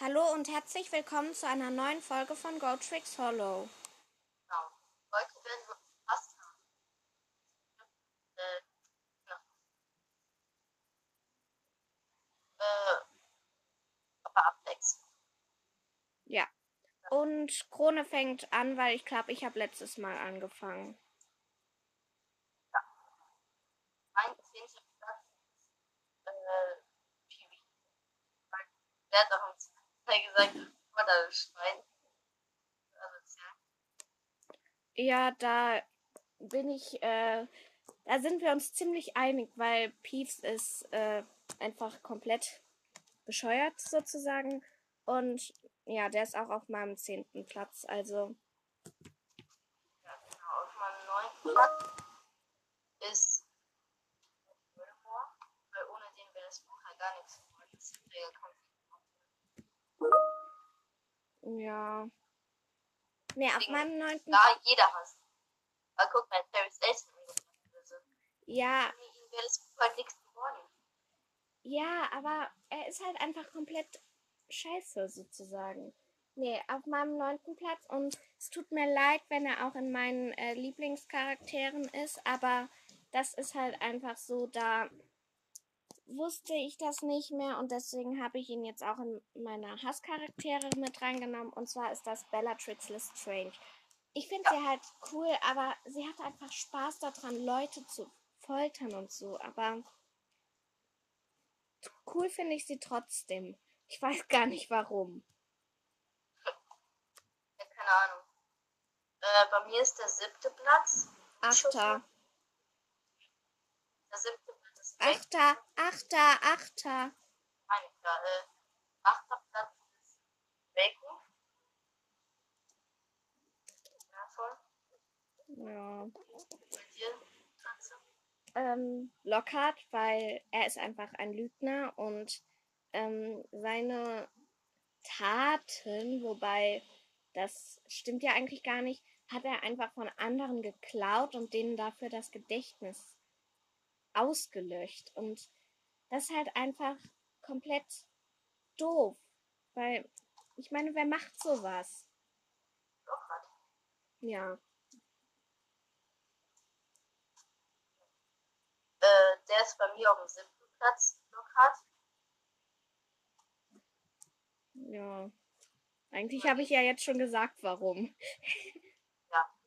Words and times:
Hallo 0.00 0.32
und 0.32 0.46
herzlich 0.46 0.92
willkommen 0.92 1.34
zu 1.34 1.48
einer 1.48 1.70
neuen 1.70 2.00
Folge 2.00 2.36
von 2.36 2.56
Go 2.60 2.76
Tricks 2.76 3.18
Hollow. 3.18 3.68
Genau. 4.46 4.70
Heute 5.12 5.34
werden 5.44 5.66
wir 5.66 5.76
Pasta. 6.06 6.44
Äh. 8.36 8.60
Äh, 12.60 13.00
aber 14.22 14.46
abwechseln. 14.46 15.08
Ja. 16.26 16.46
Und 17.10 17.68
Krone 17.72 18.04
fängt 18.04 18.52
an, 18.52 18.76
weil 18.76 18.94
ich 18.94 19.04
glaube, 19.04 19.32
ich 19.32 19.42
habe 19.42 19.58
letztes 19.58 19.98
Mal 19.98 20.16
angefangen. 20.16 20.96
Mein 24.12 24.38
zehnter 24.44 24.80
Platz 25.00 25.24
ist 26.24 26.28
äh, 26.28 26.82
Piwi. 27.28 27.64
Weil 28.52 28.66
Der 29.10 29.20
hat 29.24 29.32
auch 29.32 29.52
uns 29.52 29.72
gesagt. 33.22 33.56
Ja, 34.94 35.32
da 35.38 35.82
bin 36.38 36.70
ich, 36.70 37.02
äh, 37.02 37.46
da 38.04 38.18
sind 38.20 38.40
wir 38.40 38.52
uns 38.52 38.72
ziemlich 38.72 39.16
einig, 39.16 39.50
weil 39.56 39.90
Peeves 40.02 40.38
ist 40.40 40.82
äh, 40.92 41.22
einfach 41.58 42.02
komplett 42.02 42.62
bescheuert 43.24 43.80
sozusagen. 43.80 44.64
Und 45.04 45.52
ja, 45.84 46.08
der 46.08 46.22
ist 46.22 46.36
auch 46.36 46.50
auf 46.50 46.68
meinem 46.68 46.96
zehnten 46.96 47.46
Platz. 47.46 47.84
Also 47.88 48.34
Ja, 50.04 50.14
genau. 50.30 50.62
Auf 50.62 50.74
meinem 50.76 51.06
neunten 51.06 51.50
Platz 51.54 51.84
ist 53.10 53.47
ja. 61.56 62.08
Nee, 63.34 63.50
auf 63.54 63.68
meinem 63.68 63.98
neunten. 63.98 64.30
Da 64.30 64.38
jeder 64.62 64.92
hasst. 64.92 65.18
Aber 65.96 66.10
guck 66.12 66.28
mal, 66.30 66.42
Terry 66.52 66.70
so. 66.70 67.94
Ja. 68.46 68.92
Ja, 71.62 72.08
aber 72.12 72.50
er 72.70 72.88
ist 72.88 73.04
halt 73.04 73.20
einfach 73.20 73.50
komplett 73.52 74.00
scheiße 74.50 75.08
sozusagen. 75.08 75.92
Nee, 76.34 76.60
auf 76.68 76.86
meinem 76.86 77.18
neunten 77.18 77.56
Platz 77.56 77.84
und 77.88 78.16
es 78.38 78.48
tut 78.50 78.70
mir 78.70 78.92
leid, 78.92 79.20
wenn 79.28 79.44
er 79.44 79.66
auch 79.66 79.74
in 79.74 79.90
meinen 79.90 80.32
äh, 80.32 80.54
Lieblingscharakteren 80.54 81.84
ist, 81.88 82.24
aber 82.24 82.68
das 83.10 83.34
ist 83.34 83.54
halt 83.54 83.80
einfach 83.82 84.16
so, 84.16 84.46
da 84.46 84.88
wusste 86.08 86.54
ich 86.54 86.76
das 86.78 87.02
nicht 87.02 87.30
mehr 87.30 87.58
und 87.58 87.70
deswegen 87.70 88.22
habe 88.22 88.38
ich 88.38 88.48
ihn 88.48 88.64
jetzt 88.64 88.82
auch 88.82 88.98
in 88.98 89.22
meine 89.34 89.70
Hasscharaktere 89.82 90.70
mit 90.76 91.00
reingenommen 91.00 91.52
und 91.52 91.68
zwar 91.68 91.92
ist 91.92 92.06
das 92.06 92.24
Bellatrix 92.30 92.88
Lestrange. 92.88 93.52
Ich 94.14 94.28
finde 94.28 94.48
sie 94.50 94.66
halt 94.66 94.80
cool, 95.12 95.30
aber 95.42 95.74
sie 95.84 96.06
hat 96.06 96.18
einfach 96.20 96.50
Spaß 96.50 96.98
daran, 97.00 97.44
Leute 97.44 97.86
zu 97.86 98.10
foltern 98.40 98.94
und 98.94 99.12
so, 99.12 99.38
aber 99.40 99.82
cool 102.06 102.30
finde 102.30 102.54
ich 102.56 102.66
sie 102.66 102.80
trotzdem. 102.80 103.56
Ich 103.88 104.00
weiß 104.00 104.28
gar 104.28 104.46
nicht 104.46 104.70
warum. 104.70 105.22
Ja, 106.44 107.64
keine 107.64 107.90
Ahnung. 107.90 108.24
Äh, 109.20 109.46
bei 109.50 109.66
mir 109.66 109.82
ist 109.82 109.98
der 109.98 110.08
siebte 110.08 110.50
Platz. 110.50 111.08
Achter. 111.40 112.02
Der 114.10 114.18
siebte. 114.18 114.47
Achter, 114.98 115.56
Achter, 115.76 116.42
Achter. 116.42 117.12
Meine 117.68 117.90
klar. 118.00 118.20
Äh, 118.24 118.44
achter 119.04 119.42
Platz 119.50 119.74
ist 120.04 120.18
Draco. 120.74 121.22
Ja, 124.12 124.26
voll. 124.34 124.56
Ja. 125.46 126.04
Bei 126.70 126.84
dir? 126.94 127.28
Ähm, 128.54 129.12
Lockhart, 129.22 129.86
weil 129.92 130.42
er 130.50 130.66
ist 130.66 130.78
einfach 130.78 131.12
ein 131.14 131.32
Lügner 131.32 131.92
und 131.96 132.42
ähm, 132.92 133.44
seine 133.52 134.28
Taten, 135.04 136.22
wobei 136.24 136.82
das 137.34 137.80
stimmt 137.86 138.24
ja 138.24 138.32
eigentlich 138.32 138.64
gar 138.64 138.82
nicht, 138.82 139.04
hat 139.28 139.44
er 139.44 139.62
einfach 139.62 139.92
von 139.92 140.08
anderen 140.16 140.62
geklaut 140.62 141.36
und 141.36 141.54
denen 141.54 141.76
dafür 141.76 142.08
das 142.08 142.32
Gedächtnis 142.32 143.17
ausgelöscht. 144.20 145.10
Und 145.14 145.50
das 146.10 146.24
ist 146.24 146.36
halt 146.36 146.54
einfach 146.54 146.96
komplett 147.42 148.06
doof. 148.76 149.16
Weil, 149.74 150.08
ich 150.56 150.70
meine, 150.70 150.94
wer 150.94 151.06
macht 151.06 151.40
sowas? 151.40 152.06
Lockhart. 153.06 153.46
Ja. 154.20 154.58
Äh, 159.00 159.36
der 159.48 159.62
ist 159.62 159.78
bei 159.78 159.94
mir 159.94 160.10
auf 160.12 160.18
dem 160.18 160.28
siebten 160.28 160.68
Platz. 160.78 161.20
Lockhart. 161.30 161.76
Ja. 164.74 165.30
Eigentlich 166.10 166.44
habe 166.46 166.62
ich 166.62 166.70
ja 166.70 166.80
jetzt 166.80 167.04
schon 167.04 167.18
gesagt, 167.18 167.62
warum. 167.62 168.14
Ja. 169.30 169.54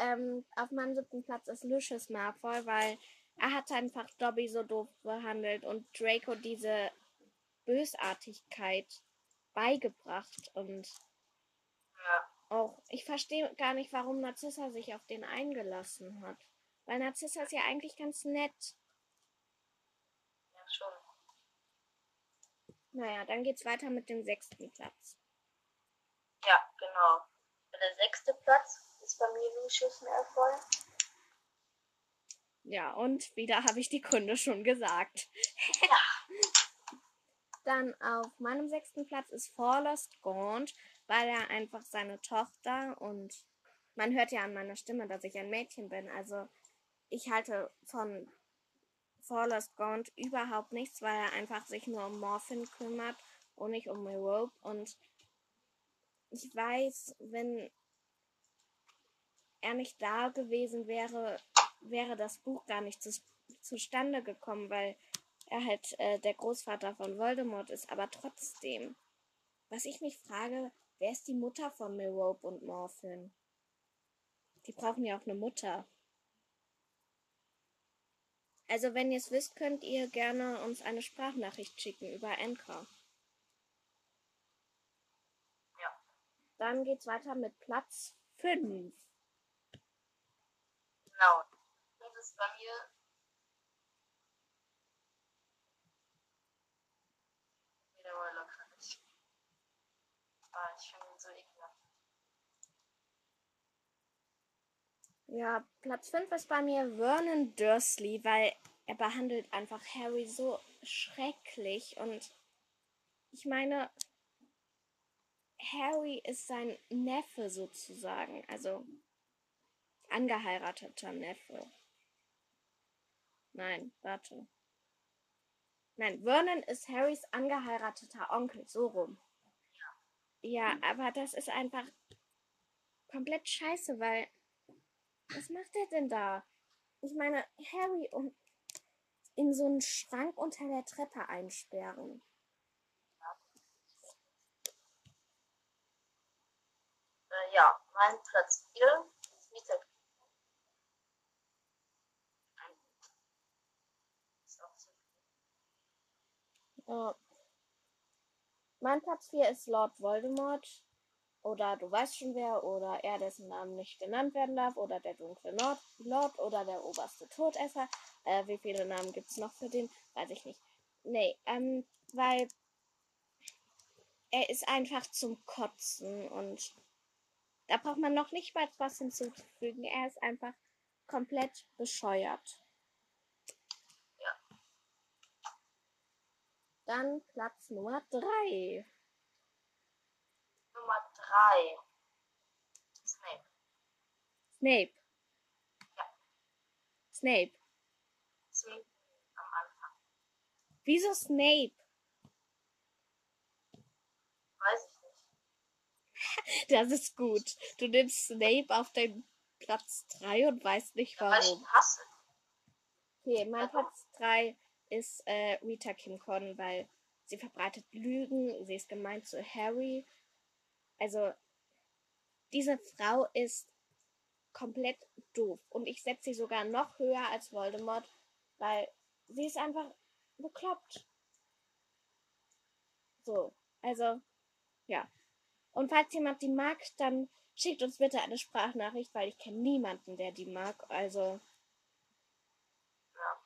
Ähm, 0.00 0.44
auf 0.54 0.70
meinem 0.70 0.94
siebten 0.94 1.24
Platz 1.24 1.48
ist 1.48 1.64
Lucius 1.64 2.08
Malfoy, 2.08 2.64
weil 2.64 2.98
er 3.40 3.52
hat 3.52 3.70
einfach 3.70 4.08
Dobby 4.18 4.48
so 4.48 4.62
doof 4.62 4.88
behandelt 5.02 5.64
und 5.64 5.86
Draco 5.98 6.34
diese 6.34 6.90
Bösartigkeit 7.64 9.02
beigebracht 9.54 10.50
und 10.54 10.88
Ja. 12.04 12.30
auch, 12.48 12.82
ich 12.88 13.04
verstehe 13.04 13.54
gar 13.56 13.74
nicht, 13.74 13.92
warum 13.92 14.20
Narzissa 14.20 14.70
sich 14.70 14.94
auf 14.94 15.04
den 15.06 15.24
eingelassen 15.24 16.20
hat. 16.22 16.38
Weil 16.86 17.00
Narzissa 17.00 17.42
ist 17.42 17.52
ja 17.52 17.62
eigentlich 17.66 17.96
ganz 17.96 18.24
nett. 18.24 18.76
Ja, 20.54 20.64
schon. 20.70 20.92
Naja, 22.92 23.24
dann 23.26 23.44
geht's 23.44 23.64
weiter 23.64 23.90
mit 23.90 24.08
dem 24.08 24.24
sechsten 24.24 24.72
Platz. 24.72 25.16
Ja, 26.46 26.58
genau. 26.78 27.20
Der 27.72 27.96
sechste 27.96 28.34
Platz 28.44 28.88
ist 29.02 29.18
bei 29.18 29.26
mir 29.32 29.62
Lucius 29.62 30.02
Malfoy. 30.02 30.52
Ja, 32.70 32.92
und 32.92 33.34
wieder 33.34 33.64
habe 33.64 33.80
ich 33.80 33.88
die 33.88 34.02
Gründe 34.02 34.36
schon 34.36 34.62
gesagt. 34.62 35.30
Dann 37.64 37.94
auf 38.02 38.38
meinem 38.38 38.68
sechsten 38.68 39.06
Platz 39.06 39.30
ist 39.30 39.48
Forlost 39.54 40.20
Gaunt, 40.20 40.74
weil 41.06 41.28
er 41.28 41.48
einfach 41.48 41.82
seine 41.86 42.20
Tochter 42.20 43.00
und 43.00 43.46
man 43.94 44.14
hört 44.14 44.32
ja 44.32 44.42
an 44.42 44.52
meiner 44.52 44.76
Stimme, 44.76 45.08
dass 45.08 45.24
ich 45.24 45.38
ein 45.38 45.48
Mädchen 45.48 45.88
bin. 45.88 46.10
Also 46.10 46.46
ich 47.08 47.30
halte 47.30 47.70
von 47.84 48.30
Forlost 49.22 49.74
Gaunt 49.76 50.12
überhaupt 50.16 50.72
nichts, 50.72 51.00
weil 51.00 51.16
er 51.16 51.32
einfach 51.32 51.64
sich 51.64 51.86
nur 51.86 52.04
um 52.04 52.20
Morphin 52.20 52.68
kümmert 52.72 53.16
und 53.56 53.70
nicht 53.70 53.88
um 53.88 54.04
Merope. 54.04 54.52
Und 54.60 54.94
ich 56.28 56.54
weiß, 56.54 57.16
wenn 57.18 57.70
er 59.62 59.72
nicht 59.72 60.00
da 60.02 60.28
gewesen 60.28 60.86
wäre, 60.86 61.38
wäre 61.80 62.16
das 62.16 62.38
Buch 62.38 62.64
gar 62.66 62.80
nicht 62.80 63.02
zu, 63.02 63.10
zustande 63.60 64.22
gekommen, 64.22 64.70
weil 64.70 64.96
er 65.46 65.64
halt 65.64 65.98
äh, 65.98 66.18
der 66.18 66.34
Großvater 66.34 66.94
von 66.94 67.18
Voldemort 67.18 67.70
ist. 67.70 67.90
Aber 67.90 68.10
trotzdem, 68.10 68.96
was 69.70 69.84
ich 69.84 70.00
mich 70.00 70.18
frage, 70.18 70.72
wer 70.98 71.12
ist 71.12 71.28
die 71.28 71.34
Mutter 71.34 71.70
von 71.70 71.96
Merope 71.96 72.46
und 72.46 72.62
Morphin? 72.62 73.32
Die 74.66 74.72
brauchen 74.72 75.04
ja 75.04 75.18
auch 75.18 75.26
eine 75.26 75.34
Mutter. 75.34 75.86
Also 78.68 78.92
wenn 78.92 79.10
ihr 79.10 79.16
es 79.16 79.30
wisst, 79.30 79.56
könnt 79.56 79.82
ihr 79.82 80.08
gerne 80.08 80.62
uns 80.62 80.82
eine 80.82 81.00
Sprachnachricht 81.00 81.80
schicken 81.80 82.12
über 82.12 82.38
Anchor. 82.38 82.86
Ja. 85.80 86.00
Dann 86.58 86.84
geht's 86.84 87.06
weiter 87.06 87.34
mit 87.34 87.58
Platz 87.60 88.14
5. 88.36 88.92
Genau. 91.04 91.42
Bei 92.38 92.46
mir. 92.56 92.72
Wieder 97.96 98.14
mal 98.14 98.34
Lockhart. 98.34 98.98
Ah, 100.52 100.70
ich 100.76 100.90
finde 100.90 101.06
ihn 101.06 101.18
so 101.18 101.28
ekelhaft. 101.30 101.78
Ja, 105.26 105.64
Platz 105.82 106.10
5 106.10 106.30
ist 106.32 106.48
bei 106.48 106.62
mir 106.62 106.96
Vernon 106.96 107.54
Dursley, 107.56 108.22
weil 108.24 108.54
er 108.86 108.94
behandelt 108.94 109.52
einfach 109.52 109.84
Harry 109.94 110.26
so 110.26 110.60
schrecklich 110.82 111.96
und 111.98 112.30
ich 113.32 113.44
meine, 113.44 113.90
Harry 115.60 116.22
ist 116.24 116.46
sein 116.46 116.78
Neffe 116.88 117.50
sozusagen, 117.50 118.44
also 118.48 118.86
angeheirateter 120.08 121.12
Neffe. 121.12 121.70
Nein, 123.58 123.92
warte. 124.02 124.46
Nein, 125.96 126.22
Vernon 126.22 126.62
ist 126.62 126.88
Harrys 126.88 127.24
angeheirateter 127.32 128.30
Onkel, 128.30 128.64
so 128.68 128.86
rum. 128.86 129.20
Ja, 130.42 130.78
aber 130.82 131.10
das 131.10 131.34
ist 131.34 131.48
einfach 131.48 131.84
komplett 133.08 133.48
scheiße, 133.48 133.98
weil. 133.98 134.28
Was 135.30 135.50
macht 135.50 135.74
er 135.74 135.86
denn 135.88 136.08
da? 136.08 136.46
Ich 137.00 137.12
meine, 137.14 137.44
Harry 137.72 138.08
und 138.12 138.32
in 139.34 139.52
so 139.52 139.66
einen 139.66 139.80
Schrank 139.80 140.38
unter 140.38 140.66
der 140.68 140.84
Treppe 140.84 141.28
einsperren. 141.28 142.22
Äh, 147.30 147.54
ja, 147.54 147.76
mein 147.92 148.22
Platz 148.22 148.68
4 148.72 149.04
ist 149.36 149.50
Mieter. 149.50 149.80
Ist 154.46 154.64
auch 154.64 154.76
so. 154.78 154.88
Ja. 156.88 157.14
Mein 158.80 159.02
Platz 159.02 159.28
4 159.28 159.50
ist 159.50 159.66
Lord 159.66 160.00
Voldemort. 160.00 160.82
Oder 161.42 161.76
du 161.76 161.90
weißt 161.90 162.18
schon 162.18 162.34
wer. 162.34 162.64
Oder 162.64 163.04
er, 163.04 163.18
dessen 163.18 163.48
Namen 163.48 163.76
nicht 163.76 164.00
genannt 164.00 164.34
werden 164.34 164.56
darf. 164.56 164.76
Oder 164.76 164.98
der 165.00 165.14
dunkle 165.14 165.52
Lord. 165.52 165.78
Lord 165.98 166.38
oder 166.38 166.64
der 166.64 166.82
oberste 166.82 167.28
Todesser. 167.28 167.88
Äh, 168.24 168.46
wie 168.46 168.58
viele 168.58 168.86
Namen 168.86 169.12
gibt 169.12 169.30
es 169.30 169.36
noch 169.36 169.52
für 169.52 169.68
den? 169.68 169.90
Weiß 170.14 170.30
ich 170.30 170.44
nicht. 170.44 170.60
Nee, 171.04 171.36
ähm, 171.46 171.86
weil 172.12 172.48
er 174.30 174.48
ist 174.50 174.68
einfach 174.68 175.06
zum 175.06 175.44
Kotzen 175.46 176.28
und 176.28 176.74
da 177.66 177.76
braucht 177.76 177.98
man 177.98 178.14
noch 178.14 178.32
nicht 178.32 178.54
mal 178.54 178.68
was 178.78 178.98
hinzuzufügen. 178.98 179.84
Er 179.84 180.06
ist 180.06 180.22
einfach 180.22 180.54
komplett 181.06 181.66
bescheuert. 181.76 182.60
Dann 186.88 187.20
Platz 187.34 187.68
Nummer 187.68 188.00
3. 188.10 188.86
Nummer 190.72 191.12
3. 191.14 191.78
Snape. 193.04 193.44
Snape. 194.56 194.92
Ja. 195.98 196.04
Snape. 197.12 197.52
Snape 198.50 198.86
am 199.34 199.44
Anfang. 199.52 199.92
Wieso 200.84 201.12
Snape? 201.12 201.74
Weiß 204.58 204.88
ich 204.90 205.02
nicht. 205.02 206.68
Das 206.70 206.90
ist 206.90 207.16
gut. 207.16 207.54
Du 207.76 207.86
nimmst 207.88 208.28
Snape 208.28 208.66
auf 208.70 208.90
deinen 208.94 209.28
Platz 209.58 210.06
3 210.20 210.48
und 210.48 210.64
weißt 210.64 210.96
nicht 210.96 211.20
Weil 211.20 211.38
ich 211.42 211.48
warum. 211.50 211.66
hasse. 211.70 212.00
Okay, 213.20 213.44
mein 213.44 213.70
Platz 213.70 214.08
3 214.12 214.56
ist 214.90 215.22
äh, 215.26 215.58
Rita 215.62 215.94
Kimcon, 215.94 216.56
weil 216.58 216.88
sie 217.26 217.38
verbreitet 217.38 217.84
Lügen, 217.92 218.64
sie 218.64 218.74
ist 218.76 218.88
gemein 218.88 219.24
zu 219.24 219.42
Harry. 219.42 220.04
Also, 220.98 221.32
diese 222.52 222.78
Frau 222.96 223.26
ist 223.34 223.68
komplett 224.52 224.98
doof. 225.34 225.60
Und 225.70 225.86
ich 225.86 226.02
setze 226.02 226.24
sie 226.24 226.34
sogar 226.34 226.64
noch 226.64 226.98
höher 226.98 227.28
als 227.30 227.52
Voldemort, 227.52 228.08
weil 228.58 228.88
sie 229.28 229.46
ist 229.46 229.56
einfach 229.56 229.90
bekloppt. 230.38 231.06
So, 233.24 233.52
also, 233.82 234.20
ja. 234.88 235.08
Und 235.72 235.90
falls 235.90 236.12
jemand 236.14 236.42
die 236.42 236.48
mag, 236.48 236.78
dann 236.98 237.28
schickt 237.54 237.82
uns 237.82 237.98
bitte 237.98 238.20
eine 238.20 238.38
Sprachnachricht, 238.38 239.14
weil 239.14 239.28
ich 239.28 239.38
kenne 239.38 239.58
niemanden, 239.58 240.16
der 240.16 240.32
die 240.32 240.46
mag. 240.46 240.84
Also, 240.90 241.40
Ja. 243.14 243.38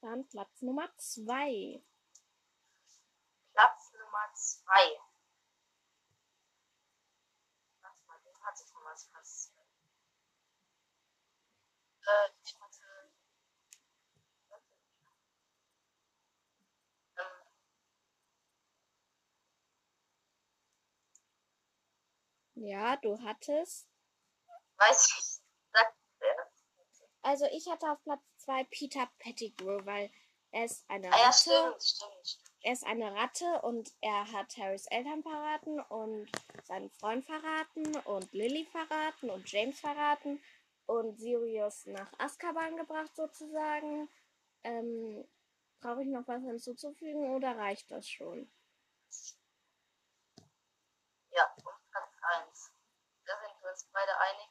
Dann 0.00 0.26
Platz 0.28 0.62
Nummer 0.62 0.88
2. 0.96 1.82
Platz 3.52 3.92
Nummer 3.92 4.32
2. 4.34 4.64
Warte 7.80 8.04
mal, 8.06 8.18
den 8.24 8.42
hatte 8.44 8.62
ich 8.64 8.72
noch 8.72 8.84
was 8.84 9.04
passiert. 9.08 9.56
Äh, 12.02 12.30
ich 12.44 12.54
hatte. 12.60 13.10
Ähm, 17.18 17.42
Ja, 22.54 22.96
du 22.96 23.18
hattest. 23.22 23.86
weiß 24.78 25.08
ich. 25.18 25.35
Also 27.26 27.44
ich 27.46 27.68
hatte 27.68 27.90
auf 27.90 28.00
Platz 28.04 28.22
2 28.44 28.62
Peter 28.70 29.10
Pettigrew, 29.18 29.84
weil 29.84 30.12
er 30.52 30.64
ist 30.64 30.88
eine 30.88 31.12
Ah 31.12 31.16
ja, 31.18 31.24
Ratte. 31.24 31.40
stimmt, 31.40 31.82
stimmt. 31.82 32.38
Er 32.62 32.72
ist 32.72 32.86
eine 32.86 33.12
Ratte 33.16 33.62
und 33.62 33.92
er 34.00 34.30
hat 34.30 34.56
Harrys 34.56 34.86
Eltern 34.86 35.24
verraten 35.24 35.80
und 35.80 36.30
seinen 36.62 36.88
Freund 36.90 37.24
verraten 37.24 37.96
und 38.04 38.32
Lily 38.32 38.64
verraten 38.66 39.30
und 39.30 39.50
James 39.50 39.80
verraten 39.80 40.40
und 40.86 41.18
Sirius 41.18 41.86
nach 41.86 42.12
Azkaban 42.20 42.76
gebracht 42.76 43.14
sozusagen. 43.16 44.08
Ähm, 44.62 45.26
Brauche 45.80 46.02
ich 46.02 46.08
noch 46.08 46.26
was 46.28 46.42
hinzuzufügen 46.42 47.34
oder 47.34 47.58
reicht 47.58 47.90
das 47.90 48.08
schon? 48.08 48.48
Ja, 51.30 51.44
und 51.56 51.90
Platz 51.90 52.12
1. 52.46 52.72
Da 53.26 53.32
sind 53.40 53.62
wir 53.62 53.70
uns 53.70 53.88
beide 53.92 54.12
einig. 54.16 54.48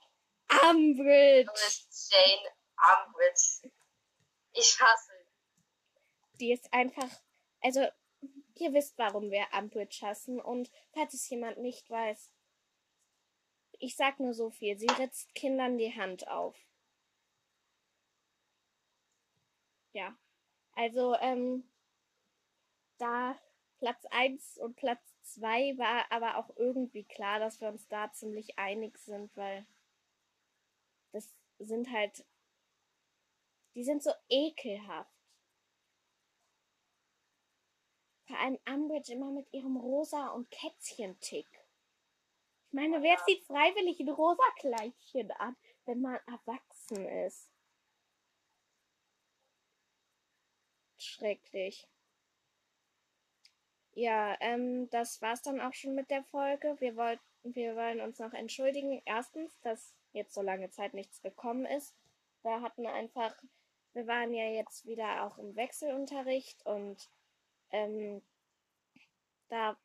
Umbridge! 0.70 1.46
Du 1.46 1.54
bist 1.54 2.12
Jane. 2.14 2.55
Ich 4.66 4.80
hasse. 4.80 5.12
Die 6.40 6.52
ist 6.52 6.74
einfach, 6.74 7.10
also 7.62 7.86
ihr 8.56 8.74
wisst, 8.74 8.98
warum 8.98 9.32
wir 9.32 9.46
Umbridge 9.58 10.00
hassen 10.02 10.40
und 10.40 10.72
falls 10.92 11.14
es 11.14 11.30
jemand 11.30 11.58
nicht 11.58 11.90
weiß, 11.90 12.32
ich 13.80 13.96
sag 13.96 14.20
nur 14.20 14.34
so 14.34 14.50
viel, 14.50 14.78
sie 14.78 14.88
ritzt 14.88 15.36
Kindern 15.36 15.78
die 15.78 15.94
Hand 15.96 16.28
auf. 16.28 16.58
Ja, 19.94 20.18
also 20.74 21.16
ähm, 21.16 21.70
da 22.98 23.38
Platz 23.78 24.06
1 24.12 24.58
und 24.58 24.76
Platz 24.76 25.16
2 25.24 25.78
war 25.78 26.12
aber 26.12 26.38
auch 26.38 26.50
irgendwie 26.58 27.04
klar, 27.04 27.40
dass 27.40 27.62
wir 27.62 27.70
uns 27.70 27.88
da 27.88 28.12
ziemlich 28.12 28.58
einig 28.58 28.98
sind, 28.98 29.36
weil 29.36 29.66
das 31.12 31.36
sind 31.60 31.92
halt, 31.92 32.26
die 33.76 33.84
sind 33.84 34.02
so 34.02 34.12
ekelhaft. 34.30 35.12
Vor 38.28 38.40
allem 38.40 38.58
Umbridge 38.68 39.14
immer 39.14 39.32
mit 39.32 39.52
ihrem 39.54 39.78
rosa 39.78 40.30
und 40.30 40.50
Kätzchen-Tick. 40.50 41.48
Ich 42.68 42.74
meine, 42.74 43.04
wer 43.04 43.18
zieht 43.26 43.46
freiwillig 43.46 44.00
ein 44.00 44.10
rosa 44.10 44.44
Kleidchen 44.58 45.32
an, 45.34 45.56
wenn 45.86 46.02
man 46.02 46.20
erwachsen 46.26 47.08
ist? 47.08 47.52
Schrecklich. 50.98 51.88
Ja, 53.94 54.36
ähm, 54.42 54.90
das 54.90 55.22
war's 55.22 55.42
dann 55.42 55.62
auch 55.62 55.74
schon 55.74 55.96
mit 55.96 56.10
der 56.10 56.24
Folge. 56.24 56.76
Wir 56.80 56.98
wollten, 56.98 57.24
wir 57.44 57.76
wollen 57.78 58.02
uns 58.02 58.20
noch 58.20 58.34
entschuldigen. 58.34 59.02
Erstens, 59.06 59.58
dass 59.62 59.96
jetzt 60.12 60.34
so 60.34 60.42
lange 60.42 60.70
Zeit 60.70 60.94
nichts 60.94 61.22
gekommen 61.22 61.66
ist. 61.66 61.96
Wir 62.44 62.62
hatten 62.62 62.86
einfach, 62.88 63.34
wir 63.96 64.08
waren 64.08 64.34
ja 64.34 64.46
jetzt 64.50 64.86
wieder 64.86 65.24
auch 65.24 65.38
im 65.38 65.56
Wechselunterricht 65.56 66.66
und 66.66 67.10
ähm, 67.72 68.22
da 69.48 69.78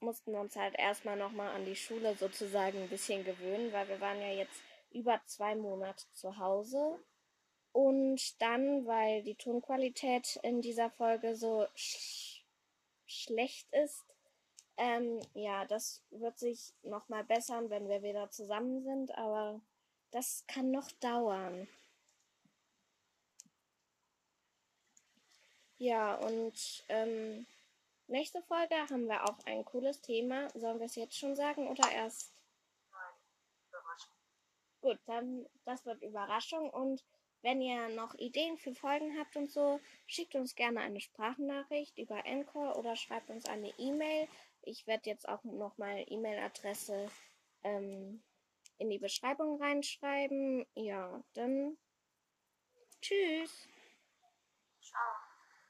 mussten 0.00 0.32
wir 0.32 0.40
uns 0.40 0.54
halt 0.54 0.78
erstmal 0.78 1.16
nochmal 1.16 1.50
an 1.54 1.64
die 1.64 1.74
Schule 1.74 2.14
sozusagen 2.14 2.82
ein 2.82 2.88
bisschen 2.90 3.24
gewöhnen, 3.24 3.72
weil 3.72 3.88
wir 3.88 4.00
waren 4.00 4.20
ja 4.20 4.32
jetzt 4.32 4.62
über 4.90 5.20
zwei 5.24 5.54
Monate 5.54 6.04
zu 6.12 6.36
Hause. 6.36 6.98
Und 7.72 8.40
dann, 8.40 8.86
weil 8.86 9.22
die 9.22 9.34
Tonqualität 9.34 10.38
in 10.42 10.60
dieser 10.60 10.90
Folge 10.90 11.34
so 11.34 11.66
sch 11.74 12.44
schlecht 13.06 13.68
ist, 13.72 14.04
ähm, 14.76 15.20
ja, 15.34 15.64
das 15.66 16.02
wird 16.10 16.38
sich 16.38 16.74
nochmal 16.82 17.24
bessern, 17.24 17.70
wenn 17.70 17.88
wir 17.88 18.02
wieder 18.02 18.30
zusammen 18.30 18.82
sind, 18.82 19.16
aber 19.16 19.60
das 20.10 20.44
kann 20.46 20.70
noch 20.70 20.90
dauern. 21.00 21.68
Ja, 25.78 26.14
und 26.16 26.84
ähm, 26.88 27.46
nächste 28.06 28.42
Folge 28.42 28.74
haben 28.74 29.06
wir 29.06 29.24
auch 29.24 29.38
ein 29.46 29.64
cooles 29.64 30.00
Thema. 30.00 30.48
Sollen 30.50 30.78
wir 30.78 30.86
es 30.86 30.94
jetzt 30.94 31.18
schon 31.18 31.34
sagen 31.34 31.68
oder 31.68 31.90
erst? 31.90 32.32
Überraschung. 33.68 34.14
Gut, 34.80 34.98
dann 35.06 35.46
das 35.64 35.84
wird 35.84 36.02
Überraschung 36.02 36.70
und 36.70 37.04
wenn 37.44 37.60
ihr 37.60 37.88
noch 37.90 38.14
Ideen 38.14 38.56
für 38.56 38.74
Folgen 38.74 39.18
habt 39.18 39.36
und 39.36 39.50
so, 39.50 39.78
schickt 40.06 40.34
uns 40.34 40.54
gerne 40.54 40.80
eine 40.80 41.00
Sprachnachricht 41.00 41.98
über 41.98 42.24
Encore 42.24 42.78
oder 42.78 42.96
schreibt 42.96 43.28
uns 43.28 43.44
eine 43.44 43.68
E-Mail. 43.78 44.28
Ich 44.62 44.86
werde 44.86 45.10
jetzt 45.10 45.28
auch 45.28 45.44
noch 45.44 45.76
mal 45.76 46.06
E-Mail-Adresse 46.08 47.10
ähm, 47.64 48.22
in 48.78 48.88
die 48.88 48.98
Beschreibung 48.98 49.60
reinschreiben. 49.60 50.64
Ja, 50.74 51.22
dann 51.34 51.76
tschüss. 53.02 53.68
Ciao. 54.80 55.23